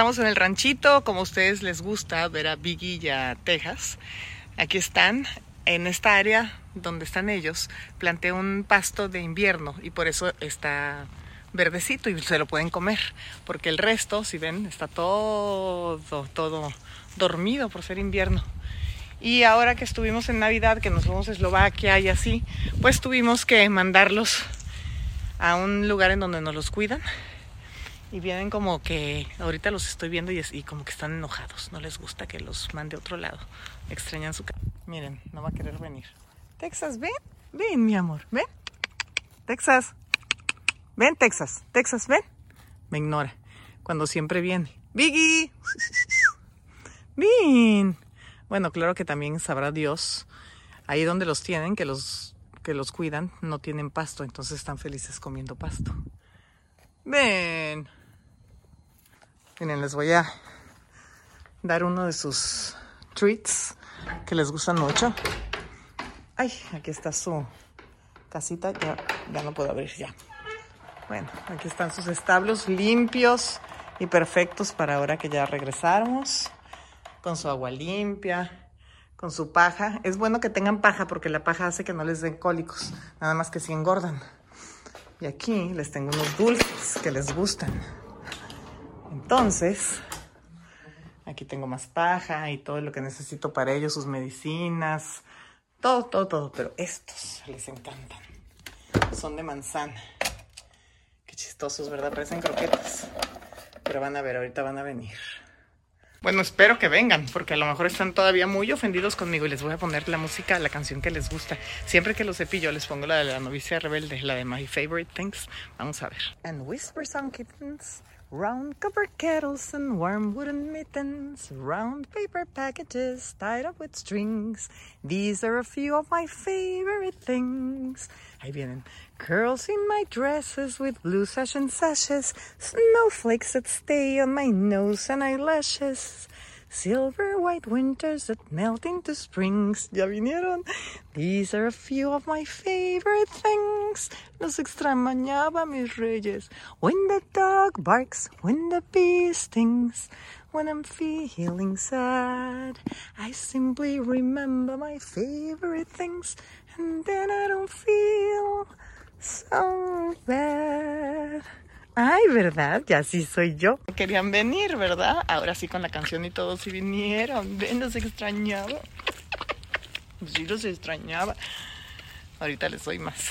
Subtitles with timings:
[0.00, 3.98] estamos en el ranchito, como a ustedes les gusta ver a Biggie y a Texas.
[4.56, 5.26] Aquí están,
[5.66, 11.04] en esta área donde están ellos, planté un pasto de invierno y por eso está
[11.52, 12.98] verdecito y se lo pueden comer,
[13.44, 16.00] porque el resto, si ven, está todo,
[16.32, 16.72] todo
[17.16, 18.42] dormido por ser invierno.
[19.20, 22.42] Y ahora que estuvimos en Navidad, que nos fuimos a Eslovaquia y así,
[22.80, 24.44] pues tuvimos que mandarlos
[25.38, 27.02] a un lugar en donde nos los cuidan.
[28.12, 31.70] Y vienen como que ahorita los estoy viendo y, como que están enojados.
[31.70, 33.38] No les gusta que los mande a otro lado.
[33.88, 34.60] Extrañan su casa.
[34.86, 36.06] Miren, no va a querer venir.
[36.58, 37.12] Texas, ven.
[37.52, 38.26] Ven, mi amor.
[38.32, 38.46] Ven.
[39.46, 39.94] Texas.
[40.96, 41.62] Ven, Texas.
[41.70, 42.22] Texas, ven.
[42.90, 43.36] Me ignora.
[43.84, 44.76] Cuando siempre viene.
[44.92, 45.52] Biggie.
[47.16, 47.96] Ven.
[48.48, 50.26] Bueno, claro que también sabrá Dios.
[50.88, 54.24] Ahí donde los tienen, que los, que los cuidan, no tienen pasto.
[54.24, 55.94] Entonces están felices comiendo pasto.
[57.04, 57.88] Ven.
[59.60, 60.24] Miren, les voy a
[61.62, 62.74] dar uno de sus
[63.12, 63.76] treats
[64.24, 65.12] que les gustan mucho.
[66.34, 67.44] Ay, aquí está su
[68.30, 68.72] casita.
[68.72, 68.96] Ya,
[69.30, 70.14] ya no puedo abrir ya.
[71.08, 73.60] Bueno, aquí están sus establos limpios
[73.98, 76.50] y perfectos para ahora que ya regresamos.
[77.20, 78.70] Con su agua limpia,
[79.16, 80.00] con su paja.
[80.04, 82.94] Es bueno que tengan paja porque la paja hace que no les den cólicos.
[83.20, 84.22] Nada más que si engordan.
[85.20, 87.78] Y aquí les tengo unos dulces que les gustan.
[89.10, 90.00] Entonces,
[91.26, 95.22] aquí tengo más paja y todo lo que necesito para ellos, sus medicinas,
[95.80, 96.52] todo, todo, todo.
[96.52, 98.18] Pero estos les encantan.
[99.12, 100.00] Son de manzana.
[101.26, 102.10] Qué chistosos, ¿verdad?
[102.10, 103.08] Parecen croquetas.
[103.82, 105.16] Pero van a ver, ahorita van a venir.
[106.22, 109.62] Bueno, espero que vengan, porque a lo mejor están todavía muy ofendidos conmigo y les
[109.62, 111.56] voy a poner la música, la canción que les gusta.
[111.86, 115.10] Siempre que los cepillo les pongo la de la novicia rebelde, la de My Favorite
[115.14, 115.48] Things.
[115.78, 116.20] Vamos a ver.
[116.44, 123.66] And whispers on kittens, round copper kettles and warm wooden mittens, round paper packages tied
[123.66, 124.68] up with strings.
[125.02, 128.08] These are a few of my favorite things.
[128.40, 128.84] Ahí vienen.
[129.18, 135.10] Curls in my dresses with blue sash and sashes, snowflakes that stay on my nose
[135.10, 136.28] and eyelashes,
[136.68, 139.88] silver white winters that melt into springs.
[139.92, 140.62] ¿Ya vinieron?
[141.14, 144.10] These are a few of my favorite things.
[144.38, 146.48] Los extrañaba mis reyes.
[146.80, 150.08] When the dog barks, when the bee stings,
[150.52, 152.78] when I'm feeling sad,
[153.18, 156.36] I simply remember my favorite things,
[156.76, 158.66] and then I don't feel
[159.18, 161.42] so bad.
[161.94, 162.82] Ay, ¿verdad?
[162.86, 163.78] Ya sí soy yo.
[163.96, 165.24] Querían venir, ¿verdad?
[165.28, 167.58] Ahora sí con la canción y todo, sí vinieron.
[167.58, 168.80] Ven, los extrañaba.
[170.34, 171.34] Sí los extrañaba.
[172.38, 173.30] Ahorita les doy más.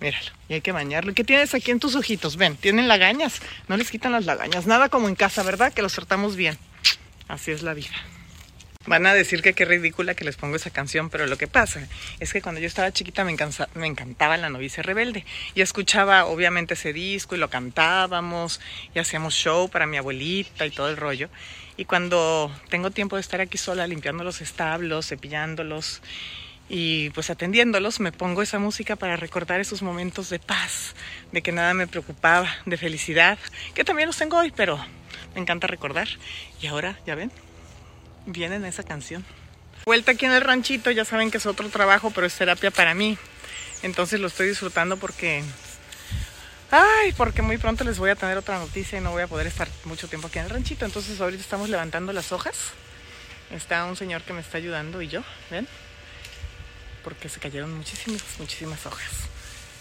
[0.00, 1.12] Míralo, y hay que bañarlo.
[1.12, 2.36] ¿Qué tienes aquí en tus ojitos?
[2.36, 3.40] Ven, tienen lagañas.
[3.66, 4.66] No les quitan las lagañas.
[4.66, 5.72] Nada como en casa, ¿verdad?
[5.72, 6.56] Que los tratamos bien.
[7.26, 7.94] Así es la vida.
[8.88, 11.86] Van a decir que qué ridícula que les pongo esa canción, pero lo que pasa
[12.20, 13.36] es que cuando yo estaba chiquita me,
[13.74, 15.26] me encantaba La novicia rebelde.
[15.54, 18.60] Y escuchaba obviamente ese disco y lo cantábamos
[18.94, 21.28] y hacíamos show para mi abuelita y todo el rollo.
[21.76, 26.00] Y cuando tengo tiempo de estar aquí sola limpiando los establos, cepillándolos
[26.70, 30.94] y pues atendiéndolos, me pongo esa música para recordar esos momentos de paz,
[31.30, 33.38] de que nada me preocupaba, de felicidad,
[33.74, 34.78] que también los tengo hoy, pero
[35.34, 36.08] me encanta recordar.
[36.60, 37.30] Y ahora, ya ven,
[38.26, 39.24] vienen esa canción.
[39.84, 42.94] Vuelta aquí en el ranchito, ya saben que es otro trabajo, pero es terapia para
[42.94, 43.16] mí.
[43.82, 45.42] Entonces lo estoy disfrutando porque...
[46.70, 49.46] Ay, porque muy pronto les voy a tener otra noticia y no voy a poder
[49.46, 50.84] estar mucho tiempo aquí en el ranchito.
[50.84, 52.72] Entonces ahorita estamos levantando las hojas.
[53.50, 55.66] Está un señor que me está ayudando y yo, ¿ven?
[57.02, 59.10] Porque se cayeron muchísimas, muchísimas hojas.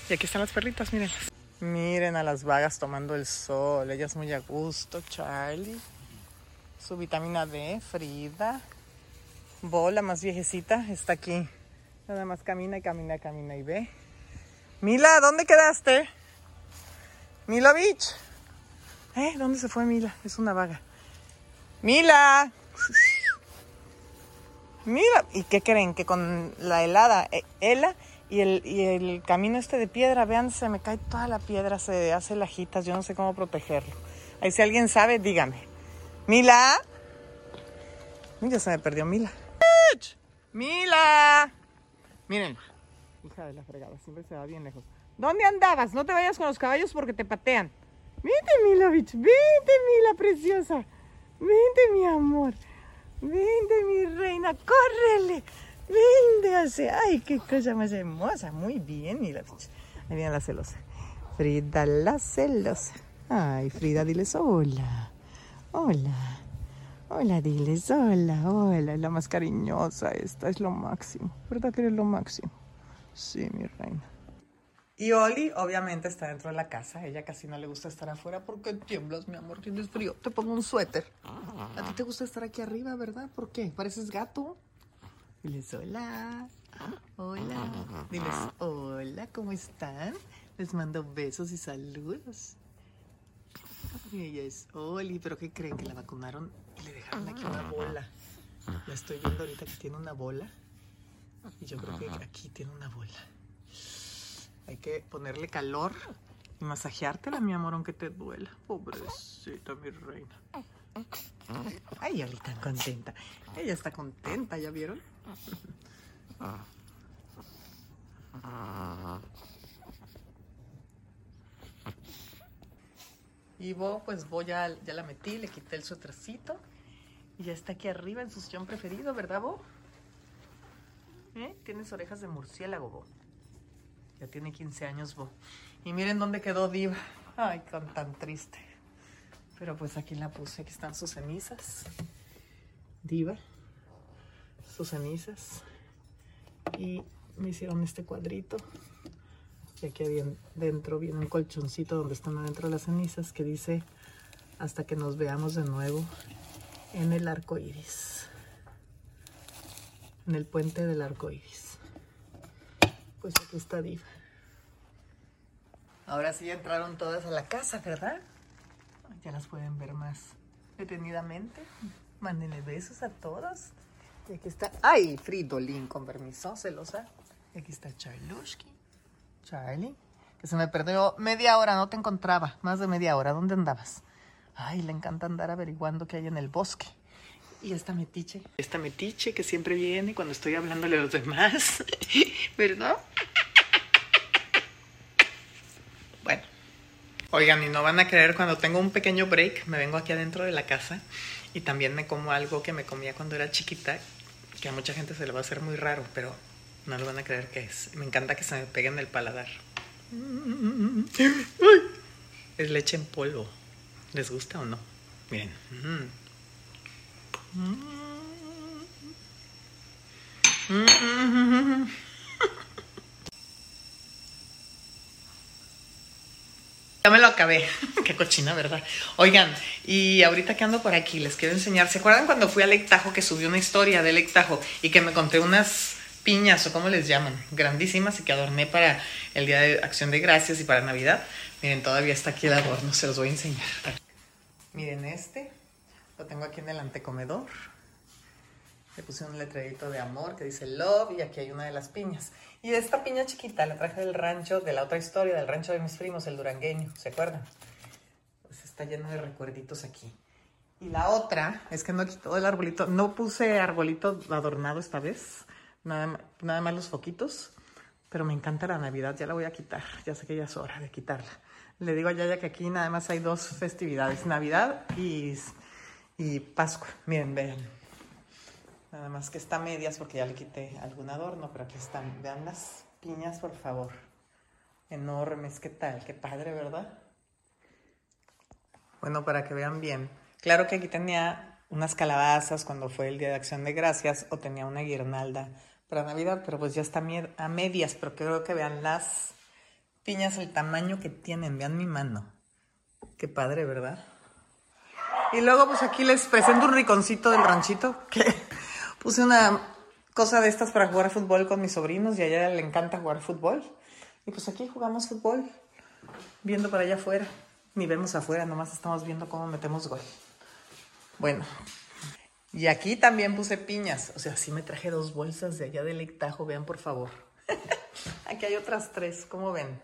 [0.10, 1.32] Y aquí están las perritas, mírenlas.
[1.60, 3.92] Miren a las vagas tomando el sol.
[3.92, 5.78] Ellas muy a gusto, Charlie
[6.88, 8.62] su vitamina D, Frida.
[9.62, 11.46] Bola más viejecita, está aquí.
[12.08, 13.90] Nada más camina y camina, camina y ve.
[14.80, 16.08] Mila, ¿dónde quedaste?
[17.48, 18.16] Mila Beach.
[19.18, 19.34] ¿Eh?
[19.38, 20.16] ¿Dónde se fue Mila?
[20.24, 20.80] Es una vaga.
[21.82, 22.54] Mila.
[24.86, 25.94] Mira, ¿y qué creen?
[25.94, 27.28] Que con la helada,
[27.60, 27.96] hela
[28.30, 31.80] y el, y el camino este de piedra, vean, se me cae toda la piedra,
[31.80, 33.94] se hace lajitas, yo no sé cómo protegerlo.
[34.40, 35.77] Ahí si alguien sabe, dígame.
[36.28, 36.82] Mila.
[38.42, 39.32] Ya se me perdió Mila.
[40.58, 41.52] Mila.
[42.28, 42.58] Miren.
[43.24, 44.84] Hija de la fregada, siempre se va bien lejos.
[45.18, 45.94] ¿Dónde andabas?
[45.94, 47.72] No te vayas con los caballos porque te patean.
[48.24, 49.14] Vente, Mila, bitch.
[49.14, 50.86] Vente, Mila, preciosa.
[51.40, 52.54] Vente, mi amor.
[53.22, 54.54] Vente, mi reina.
[54.54, 55.44] Córrele.
[55.88, 56.90] Vente, hace.
[56.90, 58.52] Ay, qué cosa más hermosa.
[58.52, 59.70] Muy bien, Mila, bitch.
[60.10, 60.78] Ahí viene la celosa.
[61.38, 62.94] Frida la celosa.
[63.30, 65.12] Ay, Frida, diles hola.
[65.72, 66.40] Hola.
[67.10, 67.92] Hola, diles.
[67.92, 68.98] Hola, hola.
[68.98, 70.50] La más cariñosa esta.
[70.50, 71.32] Es lo máximo.
[71.50, 72.52] ¿Verdad que eres lo máximo?
[73.14, 74.04] Sí, mi reina.
[74.96, 77.06] Y Oli, obviamente, está dentro de la casa.
[77.06, 79.62] Ella casi no le gusta estar afuera porque tiemblas, mi amor.
[79.62, 80.16] Tienes frío.
[80.16, 81.06] Te pongo un suéter.
[81.24, 83.30] A ti te gusta estar aquí arriba, ¿verdad?
[83.36, 83.72] ¿Por qué?
[83.76, 84.58] ¿Pareces gato?
[85.44, 86.50] Diles hola.
[87.16, 87.72] Hola.
[88.10, 90.14] Diles hola, ¿cómo están?
[90.58, 92.56] Les mando besos y saludos.
[94.12, 95.78] Y ella es Oli, pero ¿qué creen?
[95.78, 98.10] Que la vacunaron y le dejaron aquí una bola.
[98.86, 100.50] La estoy viendo ahorita que tiene una bola.
[101.62, 103.18] Y yo creo que aquí tiene una bola.
[104.68, 105.94] Hay que ponerle calor
[106.60, 108.52] y masajeártela, mi amor, aunque te duela.
[108.68, 110.42] Pobrecita, mi reina.
[112.00, 113.14] Ay, Oli tan contenta.
[113.56, 115.02] Ella está contenta, ¿ya vieron?
[123.60, 126.58] Y vos, pues vos ya, ya la metí, le quité el suétercito.
[127.40, 129.62] Y ya está aquí arriba en su sillón preferido, ¿verdad, Bo?
[131.36, 131.56] ¿Eh?
[131.64, 133.06] Tienes orejas de murciélago, Bo.
[134.20, 135.30] Ya tiene 15 años, Bo.
[135.84, 136.98] Y miren dónde quedó Diva.
[137.36, 138.60] Ay, con tan triste.
[139.60, 140.64] Pero pues aquí la puse.
[140.64, 141.86] Aquí están sus cenizas.
[143.04, 143.38] Diva.
[144.76, 145.64] Sus cenizas.
[146.78, 147.04] Y
[147.38, 148.58] me hicieron este cuadrito.
[149.82, 150.04] Y aquí
[150.56, 153.84] dentro viene un colchoncito donde están adentro las cenizas que dice
[154.58, 156.04] hasta que nos veamos de nuevo
[156.94, 158.28] en el arco iris.
[160.26, 161.78] En el puente del arco iris.
[163.22, 164.04] Pues aquí está Diva.
[166.08, 168.20] Ahora sí entraron todas a la casa, ¿verdad?
[169.24, 170.32] Ya las pueden ver más
[170.78, 171.62] detenidamente.
[172.20, 173.72] Mándenle besos a todos.
[174.30, 174.72] Y aquí está.
[174.82, 175.18] ¡Ay!
[175.18, 177.08] Fridolin, con permiso, celosa.
[177.54, 178.77] Y aquí está Charlushki.
[179.50, 179.96] Charlie,
[180.42, 184.04] que se me perdió media hora, no te encontraba, más de media hora, ¿dónde andabas?
[184.56, 186.88] Ay, le encanta andar averiguando qué hay en el bosque.
[187.62, 188.42] Y esta metiche.
[188.58, 191.82] Esta metiche que siempre viene cuando estoy hablándole a los demás,
[192.58, 192.98] ¿verdad?
[196.24, 196.42] Bueno,
[197.32, 200.44] oigan, y no van a creer, cuando tengo un pequeño break, me vengo aquí adentro
[200.44, 201.02] de la casa
[201.54, 203.98] y también me como algo que me comía cuando era chiquita,
[204.60, 206.36] que a mucha gente se le va a hacer muy raro, pero
[206.88, 207.94] no lo van a creer que es.
[207.96, 209.48] Me encanta que se me pegue en el paladar.
[212.58, 213.48] Es leche en polvo.
[214.14, 214.80] ¿Les gusta o no?
[215.30, 215.52] Miren.
[227.04, 227.68] Ya me lo acabé.
[228.06, 228.82] Qué cochina, ¿verdad?
[229.18, 229.54] Oigan,
[229.86, 231.90] y ahorita que ando por aquí, les quiero enseñar.
[231.90, 234.32] ¿Se acuerdan cuando fui a Lake que subí una historia de Lake
[234.82, 235.97] y que me conté unas
[236.28, 239.00] piñas o como les llaman, grandísimas y que adorné para
[239.34, 241.24] el Día de Acción de Gracias y para Navidad.
[241.62, 243.66] Miren, todavía está aquí el adorno, se los voy a enseñar.
[244.74, 245.50] Miren este,
[246.18, 247.46] lo tengo aquí en el antecomedor.
[248.98, 251.88] Le puse un letrerito de amor que dice love y aquí hay una de las
[251.88, 252.34] piñas.
[252.62, 255.80] Y esta piña chiquita la traje del rancho, de la otra historia, del rancho de
[255.80, 257.46] mis primos, el durangueño, ¿se acuerdan?
[258.46, 260.14] Pues está lleno de recuerditos aquí.
[260.82, 265.46] Y la otra es que no quitó el arbolito, no puse arbolito adornado esta vez,
[265.88, 267.52] nada, más los foquitos,
[268.10, 270.58] pero me encanta la Navidad, ya la voy a quitar, ya sé que ya es
[270.58, 271.32] hora de quitarla.
[271.80, 275.36] Le digo a Yaya que aquí nada más hay dos festividades, Navidad y,
[276.18, 276.88] y Pascua.
[277.06, 277.58] Miren, vean.
[278.92, 282.22] Nada más que está medias porque ya le quité algún adorno, pero aquí están.
[282.24, 283.92] Vean las piñas, por favor.
[284.90, 286.04] Enormes, ¿qué tal?
[286.04, 286.98] Qué padre, ¿verdad?
[289.02, 290.10] Bueno, para que vean bien.
[290.42, 294.38] Claro que aquí tenía unas calabazas cuando fue el Día de Acción de Gracias o
[294.38, 295.50] tenía una guirnalda
[295.90, 297.04] para Navidad, pero pues ya está
[297.38, 299.34] a medias, pero creo que vean las
[300.04, 302.26] piñas, el tamaño que tienen, vean mi mano.
[303.18, 304.04] Qué padre, ¿verdad?
[305.34, 308.24] Y luego pues aquí les presento un riconcito del ranchito, que
[309.00, 309.60] puse una
[310.14, 313.22] cosa de estas para jugar fútbol con mis sobrinos y a ella le encanta jugar
[313.22, 313.64] fútbol.
[314.26, 315.50] Y pues aquí jugamos fútbol,
[316.44, 317.26] viendo para allá afuera.
[317.76, 320.02] Ni vemos afuera, nomás estamos viendo cómo metemos gol.
[321.20, 321.46] Bueno,
[322.54, 324.14] y aquí también puse piñas.
[324.16, 327.10] O sea, sí me traje dos bolsas de allá del Ictajo, vean por favor.
[328.26, 329.80] aquí hay otras tres, ¿cómo ven?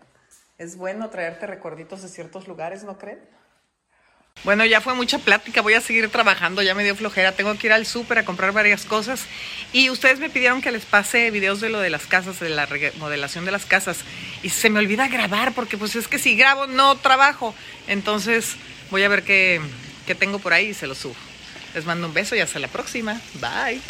[0.58, 3.20] Es bueno traerte recuerditos de ciertos lugares, ¿no creen?
[4.42, 7.68] Bueno, ya fue mucha plática, voy a seguir trabajando, ya me dio flojera, tengo que
[7.68, 9.24] ir al súper a comprar varias cosas
[9.72, 12.66] y ustedes me pidieron que les pase videos de lo de las casas, de la
[12.66, 14.00] remodelación de las casas
[14.42, 17.54] y se me olvida grabar porque pues es que si grabo no trabajo,
[17.86, 18.56] entonces
[18.90, 19.62] voy a ver qué,
[20.06, 21.14] qué tengo por ahí y se lo subo.
[21.74, 23.20] Les mando un beso y hasta la próxima.
[23.40, 23.80] Bye.